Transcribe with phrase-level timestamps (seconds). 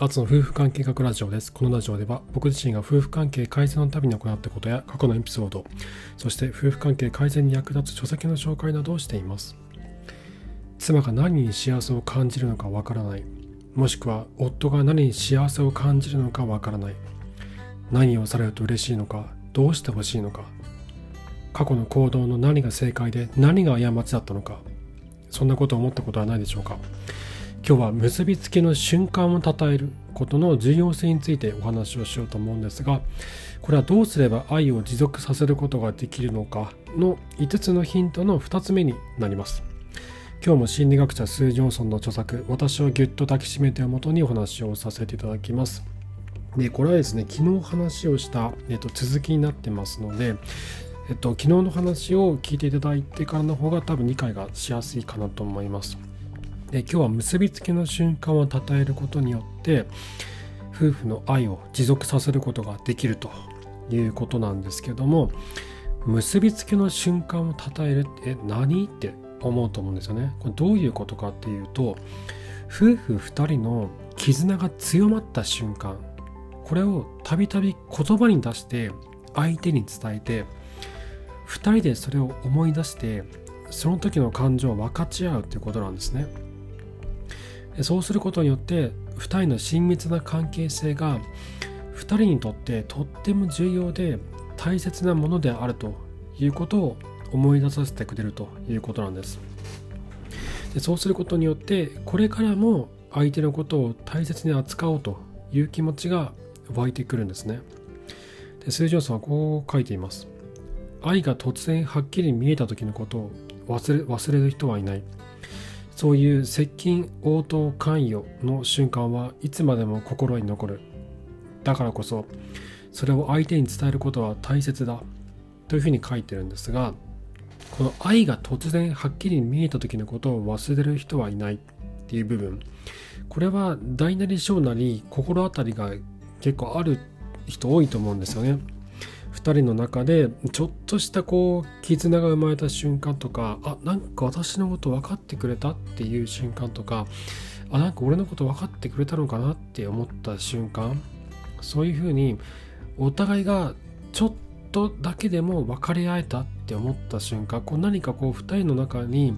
[0.00, 1.52] アツの夫婦関係学ラジオです。
[1.52, 5.64] このラジオでは僕自身が夫婦関係改善のために行ったことや過去のエピソード、
[6.16, 9.56] そして夫婦関係改善に役立つ書籍の紹介などをしています。
[10.80, 13.22] 妻が何に幸せを感じるのかわからない。
[13.76, 16.94] もしくは夫が何に幸せを感じるのかわからない。
[17.92, 20.42] 何をされると嬉しいのか、どうしてほしいのか。
[21.52, 24.58] 過去の行動の何が正解で何が過ちだったのか。
[25.30, 26.78] そんなことを思ったことはないでしょうか。
[27.66, 33.00] 今日は結びつきの瞬間を称えることの重要性についてお話をしようと思うんですが
[33.62, 39.62] これはどうすれば愛を持続させることができるのかの5つのヒントの2つ目になります
[40.44, 45.86] 今日も心理学者スー・ジョンソンの著作「私をぎゅっと抱きしめて」をもとにお話をさせていただきます
[46.58, 50.34] でこれはですね昨日話をした、えっと、続きになってますので
[51.08, 55.98] えっと、昨日の話を聞いていただいてからの方が多分理解がしやすいかなと思います。
[56.74, 59.86] で今日は結びつきの瞬間を称えることによって
[60.74, 63.30] 夫婦の愛を持続させることができると
[63.90, 65.30] いうことなんですけども
[66.04, 70.34] 結びつきの瞬間を称えるって何って思うと思うんですよね。
[70.40, 71.96] これどういうことかっていうと
[72.66, 75.96] 夫婦2人の絆が強まった瞬間
[76.64, 78.90] これをたびたび言葉に出して
[79.36, 80.44] 相手に伝えて
[81.46, 83.22] 2人でそれを思い出して
[83.70, 86.53] その時の感情を分かち合うっていうことなんですね。
[87.82, 91.20] そうすることによって2人の親密な関係性が
[91.96, 94.18] 2人にとってとっても重要で
[94.56, 95.94] 大切なものであると
[96.38, 96.96] いうことを
[97.32, 99.38] 思い出させてくれるということなんです。
[100.72, 105.20] でそうすることによってこれからも相手のことを大切に扱おうと
[105.52, 106.32] いう気持ちが
[106.74, 107.60] 湧いてくるんですね。
[108.64, 110.26] でスージョンさんはこう書いています。
[111.02, 113.30] 愛が突然はっきり見えた時のことを
[113.68, 115.02] 忘れ忘れる人はいない。
[115.96, 120.80] そういう接近応答関与の瞬間はいつまでも心に残る。
[121.62, 122.26] だからこそ
[122.92, 125.02] それを相手に伝えることは大切だ。
[125.68, 126.92] というふうに書いてるんですが
[127.70, 131.58] この愛が突然はっきり見えた時のことを忘れる人はいない。
[132.04, 132.60] っていう部分。
[133.28, 135.90] これは大なり小なり心当たりが
[136.40, 137.00] 結構ある
[137.46, 138.58] 人多いと思うんですよね。
[139.34, 147.06] 2人の中でちょっとしたこう絆が生まれた瞬間とかあなんか私のこと分かってくれたっていう瞬間とか
[147.70, 151.02] あなんか俺のこと分かってくれたのかなって思った瞬間
[151.60, 152.38] そういうふうに
[152.96, 153.74] お互いが
[154.12, 154.32] ちょっ
[154.70, 159.36] とだけでも分かり合えたって思った瞬間こう何かこう2人の中に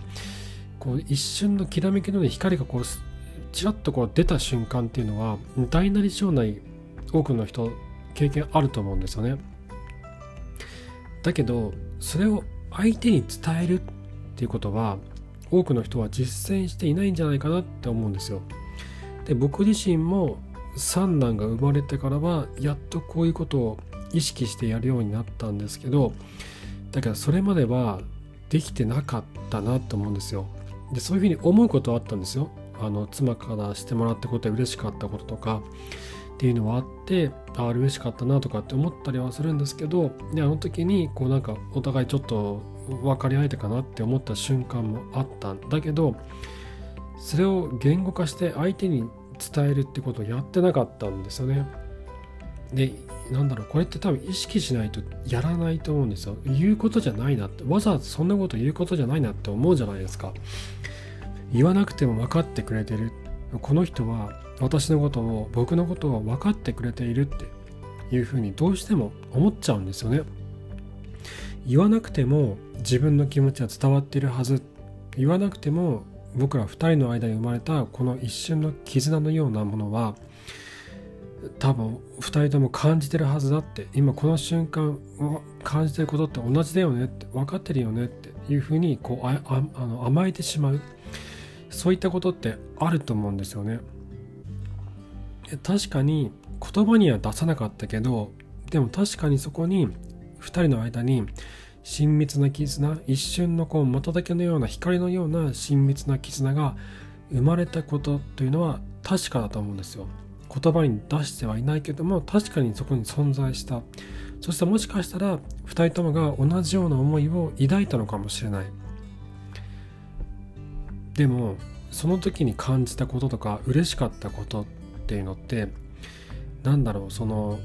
[0.78, 2.82] こう一瞬のきらめきの光がこう
[3.52, 5.38] ちらっとこう出た瞬間っていうのは
[5.70, 6.60] 大なり小なり
[7.12, 7.70] 多くの人
[8.14, 9.55] 経験あると思うんですよね。
[11.26, 13.84] だけどそれを相手に伝えるっ
[14.36, 14.96] ていうことは
[15.50, 18.42] 多くの人は実践していないんじゃないかなって思うんですよ。
[19.24, 20.38] で僕自身も
[20.76, 23.78] 三男が生まれてからはやっとこういうことを
[24.12, 26.12] 意識してやるようになったんですけど
[26.92, 28.00] だけどそれまでは
[28.48, 30.46] できてなかったなと思うんですよ。
[30.92, 32.50] でそういうふうに思うことはあったんですよ。
[32.80, 35.60] あの妻からしてもらったことで嬉しかったこととか
[36.36, 46.14] っていうのはあってああ嬉しかったなとかって思ったりはするんですけどであの時にこうなんかお互いちょっと分かり合えたかなって思った瞬間もあったんだけど
[47.18, 49.08] それを言語化して相手に
[49.54, 51.66] 伝えるってことをやってなかったんですよね。
[52.72, 52.92] で
[53.30, 56.36] なんだろうこれって多分意識しないとやらないと思うんですよ。
[56.44, 60.34] 言うことじゃないなってわざわざそんなこと言うことじゃないなって思うじゃないですか。
[61.52, 63.10] 言わなくても分かってくれてる
[63.62, 67.46] この人は私のことを僕のことを分かってくれているって
[68.14, 70.22] いうふうにどうしても思っちゃうんですよね。
[71.66, 74.62] 言わなくても自分の気持ちは伝わっているはず。
[75.16, 80.14] 言わなくても僕ら2人の間に生まれたこの一瞬の絆のようなものは
[81.58, 84.98] 多分2人とも感じてるはずだって今この瞬間
[85.64, 89.40] 感じてることって同じだよねって分かってるよねっていうふうにこうあ
[89.86, 90.80] の甘えてしまう。
[91.70, 93.80] そういったことってあると思うんですよね。
[95.62, 96.32] 確かに
[96.74, 98.32] 言葉には出さなかったけど
[98.70, 99.88] でも確かにそこに
[100.40, 101.26] 2人の間に
[101.82, 106.76] 親密な絆一瞬のこう瞬きのような光のような親密な絆が
[107.30, 110.08] 生まれたことというのは確かだと思うんですよ。
[110.52, 113.82] 言葉に出してはいないけども確かにそこに存在した
[114.40, 118.66] そしてもしかしたら2人ともが同じような思いを抱いたのかもしれない
[121.14, 121.56] でも
[121.90, 124.66] その時に感じたこととか嬉しかったこと
[125.06, 125.68] っていうのって
[126.64, 127.60] なんだろうその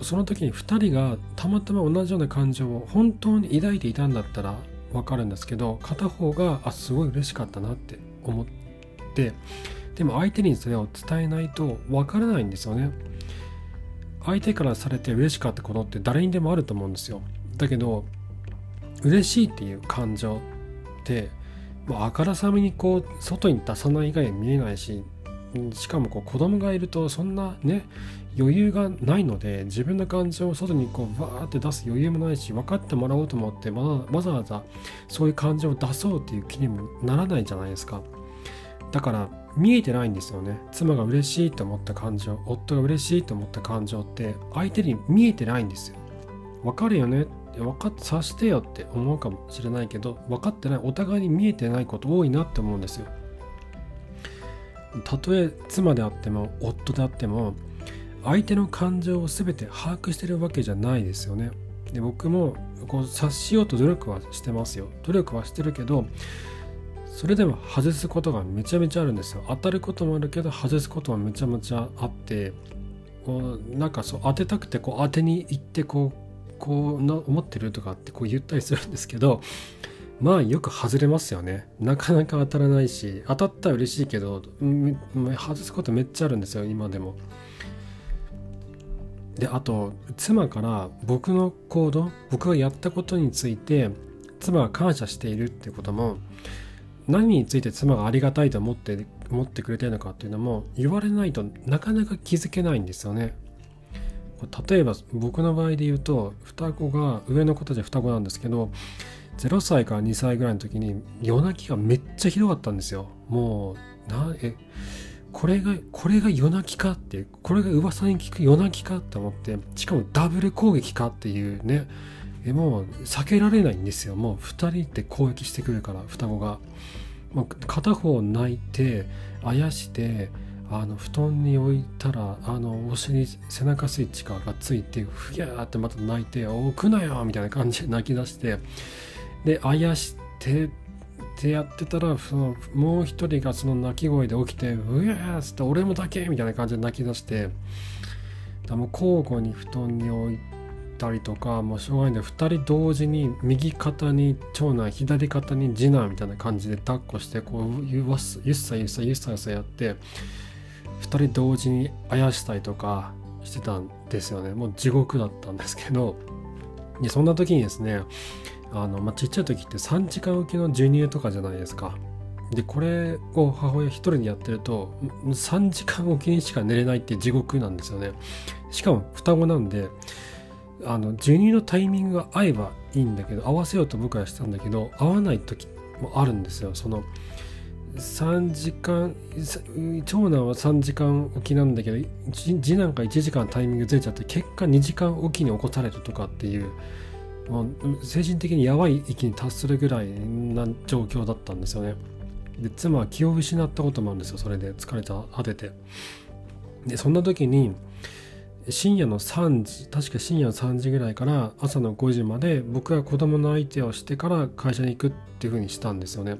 [0.00, 4.54] その時に2人がたまたま同じような感情を本当に抱いていたんだったら
[4.92, 8.46] 分かるんですけど片方があすごい嬉しかったなって思っ
[9.14, 9.32] て
[9.96, 12.90] でも相手にそれを伝えないとわからないんですよね。
[14.24, 17.20] 相手からされて嬉しかったことって誰にでもあると思うんですよ。
[17.56, 18.04] だけど
[19.02, 20.38] 嬉しいっていう感情っ
[21.04, 21.30] て
[21.86, 25.04] もうあからさまにこう外に出さない以外見えないし
[25.72, 27.84] しかもこう子供がいるとそんなね
[28.38, 34.62] 余裕がないので自分の感情を外にこうバーって出す余裕もないし分かってもらおうと思ってわざわざ
[35.08, 38.00] そういう感情を出そうっていう気にもならないじゃないですか。
[38.90, 40.58] だから見えてないんですよね。
[40.70, 45.96] 妻が嬉しいと思った感情夫が嬉しいと思った感情って相手に見えてないんですよ。
[46.62, 47.26] 分かるよね？
[47.58, 53.06] 分かって察してよって思うかもしれないけど分かってないお互いに見えてないこと多いなって思うんですよ。
[55.04, 57.54] たとえ妻であっても夫であっても
[58.24, 61.50] 相手の感情を全て把握してるわけじゃないですよね。
[61.92, 62.56] で僕も
[62.88, 64.88] こう察しようと努力はしてますよ。
[65.02, 66.06] 努力はしてるけど
[67.06, 69.44] それでも外すことがめちゃめちゃあるんですよ。
[69.48, 72.52] 当たることもあるけど外すことはめちゃめちゃあって
[73.24, 79.40] こうなんかそう当てたくてこう当てに行ってこうこうな思ってるとかってこう言ったりするんですけど
[80.20, 84.42] まあよく外れますよねなかなか当たらないし当たったら嬉しいけど
[85.36, 87.16] 外すことめっちゃあるんですよ今でも
[89.36, 93.90] であと妻から僕の行動僕がやったことについて
[94.40, 96.18] 妻が感謝しているってことも
[97.08, 103.34] 何について妻がありがたいと思って思ってくれてるのかっていうのも言われないとなかなか気づけないんですよね。
[104.68, 108.72] 例えば僕の場合で言うと双子が上の子たちは双子なんですけど
[109.38, 113.08] 0歳から2歳ぐらいの時に夜泣きがめっちゃひどかったんですよ。
[113.28, 113.76] も
[114.08, 114.54] うなえ
[115.32, 121.88] これがこれが夜泣きかってこれが噂に聞く夜泣きかって思ってしかもダブル攻撃かっていうね。
[122.44, 124.16] えもう避けられないんですよ。
[124.16, 126.58] もう2人って攻撃してくるから双子が、
[127.32, 129.06] まあ、片方泣いて
[129.42, 130.28] あやして
[130.70, 138.58] あの布団に置いたらあのお尻背中スイッチがついてふやーってまた泣いて置くなよみたいな感じで泣き出して
[139.44, 140.70] であやしてっ
[141.36, 147.48] てやってたらそのもう一人がその泣き声で起きて「うやーっつって俺もだけ!」みたいな感じで泣き出して
[148.70, 150.38] も交互に布団に置い
[150.98, 159.96] たりとかもうしょうがないんで2人同時に右肩に長男左肩に次男みたいな感じで抱っこしてこうゆっさゆっさゆっさゆっさゆっさやって
[161.02, 163.12] 2人同時にあやしたりとか
[163.42, 166.16] してたんですよねもう地獄だったんですけど
[167.02, 168.02] でそんな時にですね
[168.72, 171.94] あの、まあ、ちっちゃい時って3時間おきの授乳とかじゃないですか。
[172.50, 174.92] でこれを母親一人でやってると
[175.24, 178.12] 3時間おきにしか寝れないって地獄なんですよね。
[178.70, 179.88] しかも双子なんで
[180.84, 185.66] あの授乳のタイミングが合えばいいんだけど合わせようと僕はしたんだけど合わない時
[186.00, 186.74] もあるんですよ。
[186.74, 187.04] その
[187.96, 189.14] 3時間
[190.06, 196.70] 長男は3時間おきなんだけど次男が1時間タイミングずれちゃって結果2時間おきに起こされるとかっていう
[197.52, 201.94] もう精神的にやばい域に達するぐらいな状況だったんですよね。
[202.58, 205.72] で妻は気を失ったこともあるんですよそれで疲れた果てて。
[206.86, 207.74] でそんな時に
[208.70, 216.38] 深夜の3時確か深夜の3時ぐらいから朝の5時まで僕が子供の相手をしてから会社に行くっていうふうにしたんですよね。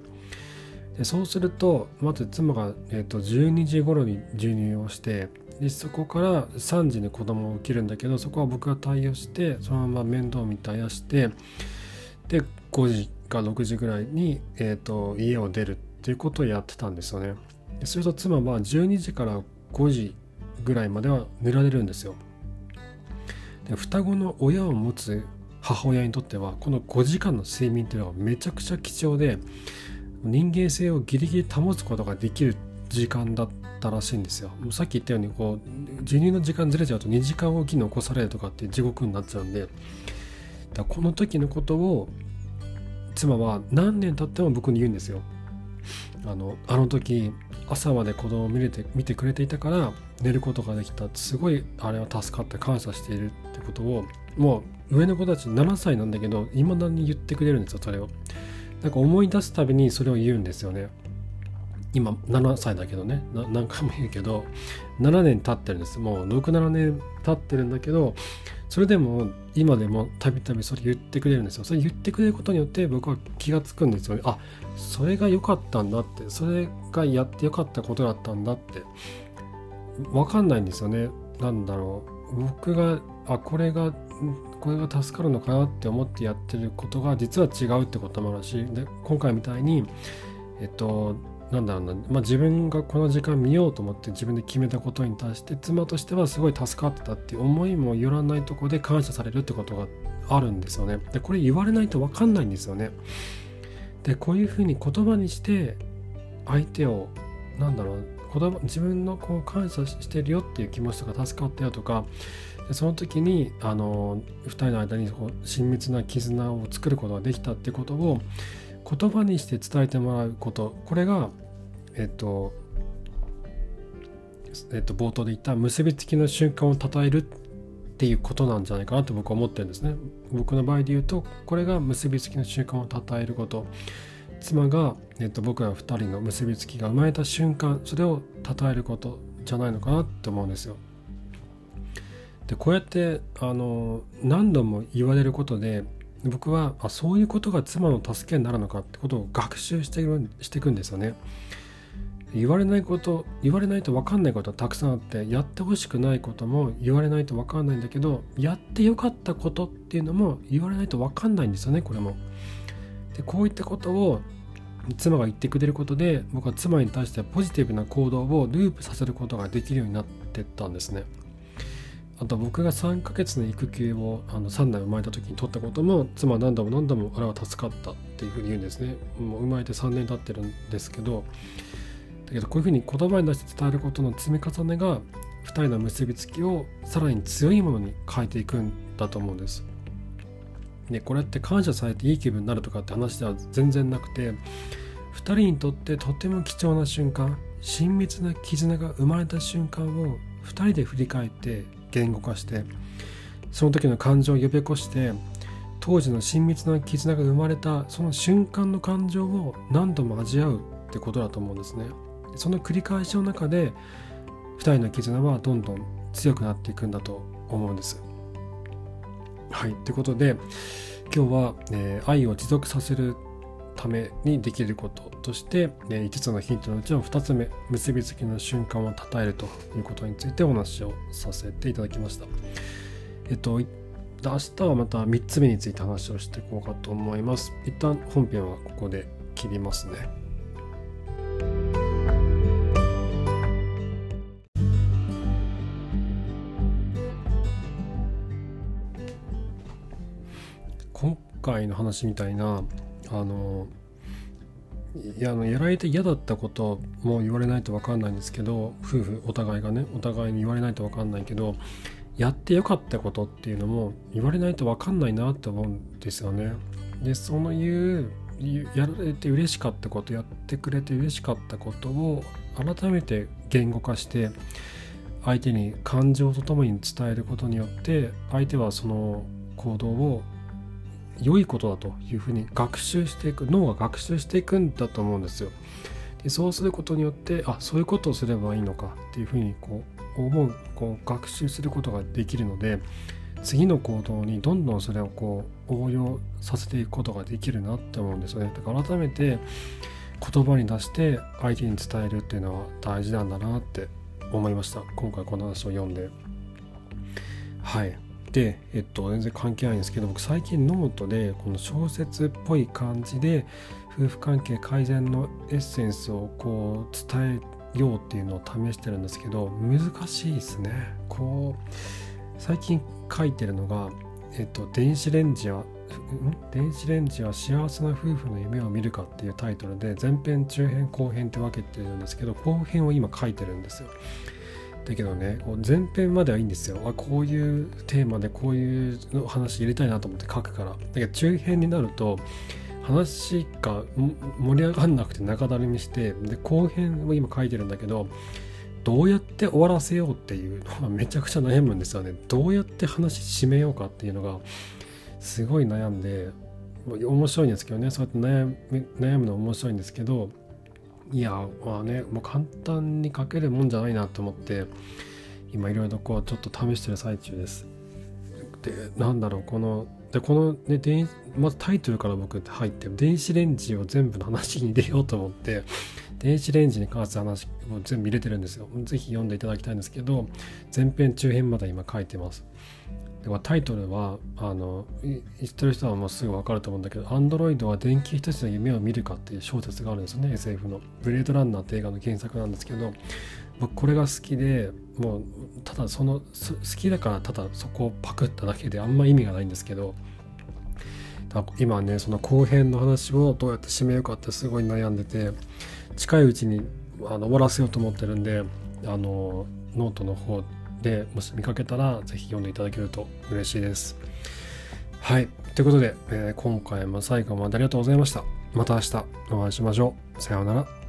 [0.97, 5.29] でそうするとまず妻が、えー、と12時頃に授乳をして
[5.61, 11.31] でそこから3時に子供を受けるんだけどそこは僕が対応してそのまま面倒見てあやして
[12.29, 12.43] で
[12.73, 17.35] 5時か6時ぐらいに、えーと、家を出るっていうことをやってたんですよね。
[17.85, 19.41] すると妻は12時から
[19.73, 20.15] 5時
[20.65, 22.15] ぐらいまでは寝られるんですよ。
[23.69, 25.25] で双子の親を持つ
[25.61, 29.39] 母親にとってはこの5時間の睡眠っていうのはめちゃくちゃ貴重で
[30.23, 32.57] 人間性をギリギリ保つことができる
[32.89, 33.49] 時間だっ
[33.83, 34.51] たらしいんですよ。
[34.71, 39.69] さっき言ったようにこう授乳の時間ずれちゃうと2時間おきに起こされるとかって地獄になっちゃうんで
[40.73, 42.09] だこの時のことを
[43.15, 45.21] 妻は何年経っても僕に言うんですよ。
[46.25, 47.33] あのあの時
[47.69, 54.05] 朝まで子供を見れて見てくれていたから寝ることができたすごいあれは助かって感謝しているってことを
[54.37, 58.09] もう上の子たち7歳なんだけどいまだに言ってくれるんですよそれを。
[58.83, 60.89] なんか思い出すたびにそれを言うんですよね。
[61.95, 63.23] 今7歳だけどね。
[63.35, 64.45] 何回も言うけど
[65.01, 65.99] 7年経ってるんです。
[65.99, 68.15] もう67年経ってるんだけど
[68.69, 71.65] それでも今でもたびたびそれ言ってくれるんですよ。
[71.65, 74.23] それ言ってくれることによって僕は気が付くんですよね。
[74.25, 74.39] あ
[74.77, 76.31] それが良かったんだって。
[76.31, 78.83] それがやって良かったことだったんだって。
[80.11, 81.11] 分かんないんですよね。
[81.39, 82.41] 何だろう。
[82.45, 83.93] 僕があこれが
[84.61, 88.65] これが助かるのかなって思ってやってることが実は違うってこともあるし。
[88.65, 89.85] で今回みたいに
[90.63, 91.17] えっと
[91.53, 99.87] なんだろうな、まあ、自分がこの時間見ようと思って自分で決めたことに対して妻としてはすごい助かってたっていう思いもよらないとこで感謝されるってことが
[100.31, 100.99] あるんですよね。
[101.13, 102.91] でこれ言われないと分かんないんですよね。
[104.03, 105.77] でこういうふうに言葉にして
[106.47, 107.09] 相手を
[107.59, 112.07] なんだろう言葉自分のこう感謝してるよっていう気持ちとか助かったよとか
[112.67, 118.21] でその時にあの2人の間にこう親密な絆を作ることができたってことを
[118.99, 121.29] 言葉にして伝えてもらうことこれが
[121.97, 122.53] えっと
[124.71, 127.23] えっと、冒頭で言った結びつきの瞬間を称えるっ
[127.97, 129.95] ていうことなんじゃないかなと僕は思ってるんですね。
[130.31, 133.67] 僕の場合で言うとこれが結びつきの瞬間を称えること
[134.41, 140.77] 妻が、えっと、僕ら2人の結びつきが生まれた瞬間それを称えることじゃないのかなって思うんですよ。
[142.47, 145.85] でこうやってあの何度も言われることで
[146.25, 150.03] 僕はあそういうことが妻の助けになるのかってことを学習して
[150.41, 151.15] していくんですよね。
[152.35, 162.17] 言われないこと言われないと分かんないことはたくさんあってやってほしくないことも言われないと分かんないんだけどやってよかったことっていうのも言われないと分かんないんですよねこれも。
[163.17, 164.21] でこういったことを
[164.97, 171.05] 妻が言ってくれることで僕は妻に対してポジティブな行動をループさせることができるようになってったんですね。
[172.19, 178.97] あと僕が3ヶ月の育休をあの3代生まれた時に取ったことも妻は何度も何度もあれは助かったっていうふうに言うんですね。
[179.19, 181.25] もう生まれて3年経ってるんですけど
[182.33, 185.01] だけどこういうふうに言葉に出して伝えることの積み重ねが
[185.45, 189.63] 2人の結びつきをさらに強いものに変えていくんだと思うんです。
[190.91, 194.37] でこれって感謝されていい気分になるとかって話では全然なくて2
[195.15, 202.65] 人にとってとても貴重な瞬間親密な絆が生まれた瞬間を2人で振り返って言語化して
[203.53, 205.13] その時の感情を呼び起こして
[205.81, 211.85] 当時の親密な絆が生まれたその瞬間の感情を何度も味わうってことだと思うんですね。
[212.37, 213.73] その繰り返しの中で
[214.59, 218.03] 2人の絆はどんどん強くなっていくんだと思うんです。
[219.51, 220.37] はい、ということで
[221.15, 223.17] 今日は、えー、愛を持続させる
[223.77, 229.47] ためにできることとして、えー、5つのヒントのうちの2つ目結びつきの瞬間を称えると
[229.77, 232.27] いうことについてお話をさせていただきました。
[233.31, 233.61] えっと
[234.25, 237.53] 明日はまた3つ目について話をしていこうかと思います。
[237.67, 240.22] 一旦本編はここで切りますね。
[251.03, 252.63] 今回の話みたいな
[253.11, 253.67] あの
[255.19, 261.57] いやあのやられて嫌だったことも言われないと分かんないんですけど夫婦お互いがねお互いに言われないと分かんないけど
[262.17, 266.53] やってよかったことっていうのも言われないと分かんないなって思うんですよね。
[267.03, 268.13] でその言う
[268.77, 272.23] やられて嬉しかったことやってくれて嬉しかったことを
[272.55, 274.31] 改めて言語化して
[275.25, 279.25] 相手に感情とともに伝えることによって相手はその
[279.57, 280.23] 行動を
[281.23, 285.51] 良いことだというふうに学習していく脳が学習していくんだと思うんですよ。
[286.23, 289.83] でそうすることによってあそういうことをすればいいのかっていうふうにこ
[290.17, 292.79] う思うこう学習することができるので
[293.43, 298.53] 次の行動にどんどんそれをこう応用させていくことができるなって思うんですよね。
[298.55, 299.39] だから改めて
[300.31, 303.89] 言葉に出して相手に伝えるっていうのは大事なんだなって
[304.33, 306.09] 思いました今回この話を読んで
[307.63, 307.99] はい
[308.33, 313.47] で、えっと、全然関係ないんですけど僕最近ノートでこの小説っぽい感じで
[313.99, 317.41] 夫婦関係改善のエッセンスをこう伝
[317.75, 320.95] えようっていうのを試してるんですけど難しいですね。
[321.09, 321.73] こう
[322.39, 322.81] 最近
[323.15, 323.91] 書いてるのが、
[324.39, 325.65] えっと、電子レンジは
[326.51, 333.91] 電子レンジは幸せな夫婦の夢を見るかっていうタイトルで前編中編後編って分けてるんですけど後編を今書いてるんですよ。
[334.85, 336.79] だけどねこう前編まではいいんですよ。
[336.85, 340.71] あこういうテーマでこういうの話入れたいなと思って書くから。
[340.71, 342.19] だけど中編になると
[342.83, 343.85] 話が
[344.39, 348.09] 盛り上がんなくて中だるみしてで後編を今書いてるんだけど
[348.85, 352.15] どうやって終わらせようっていうのが めちゃくちゃ悩むんですよね。
[352.29, 354.39] どうやって話締めようかっていうのが
[355.21, 356.31] すごい悩んで
[356.87, 357.91] 面白いんですけどね。
[357.91, 358.57] そうやって
[359.01, 360.31] 悩むの面白いんですけど
[361.13, 364.65] いやまあねもう簡単に書けるもんじゃないなと思って
[365.53, 367.67] 今いろいろこうちょっと試してる最中です。
[368.63, 375.65] でなんだろうこのでこのね電まずタイトルから僕入って電子レンジを全部の話に入れようと思って
[376.19, 377.49] 電子レンジに関する話を
[377.85, 378.69] 全部入れてるんですよ。
[378.85, 380.29] ぜひ読んでいただきたいんですけど
[380.75, 382.45] 前編中編まだ今書いてます。
[383.23, 392.93] でタイトルはあの言ってる人はもうすぐ分かると思うんだけど「アンドロイドは電気一つの夢を見るか」っていう小説があるんですよね SF の「ブレードランナー」って映画の原作なんですけど
[393.61, 395.23] 僕これが好きでもう
[395.63, 396.25] ただその好
[396.77, 399.95] きだからただそこをパクっただけであんま意味がないんですけど
[401.59, 405.31] 今ねその後編の話をどうやって締めようかってすごい悩んでて
[405.97, 406.63] 近いうちに
[407.07, 408.43] あの終わらせようと思ってるんで
[408.85, 410.43] あのノートの方
[410.83, 413.97] でもし見かけたら是非読んでいただけると嬉しいです。
[415.01, 415.29] はい。
[415.55, 418.25] ということで、えー、今回も最後までありがとうございました。
[418.55, 420.23] また明日お会いしましょう。
[420.23, 420.82] さようなら。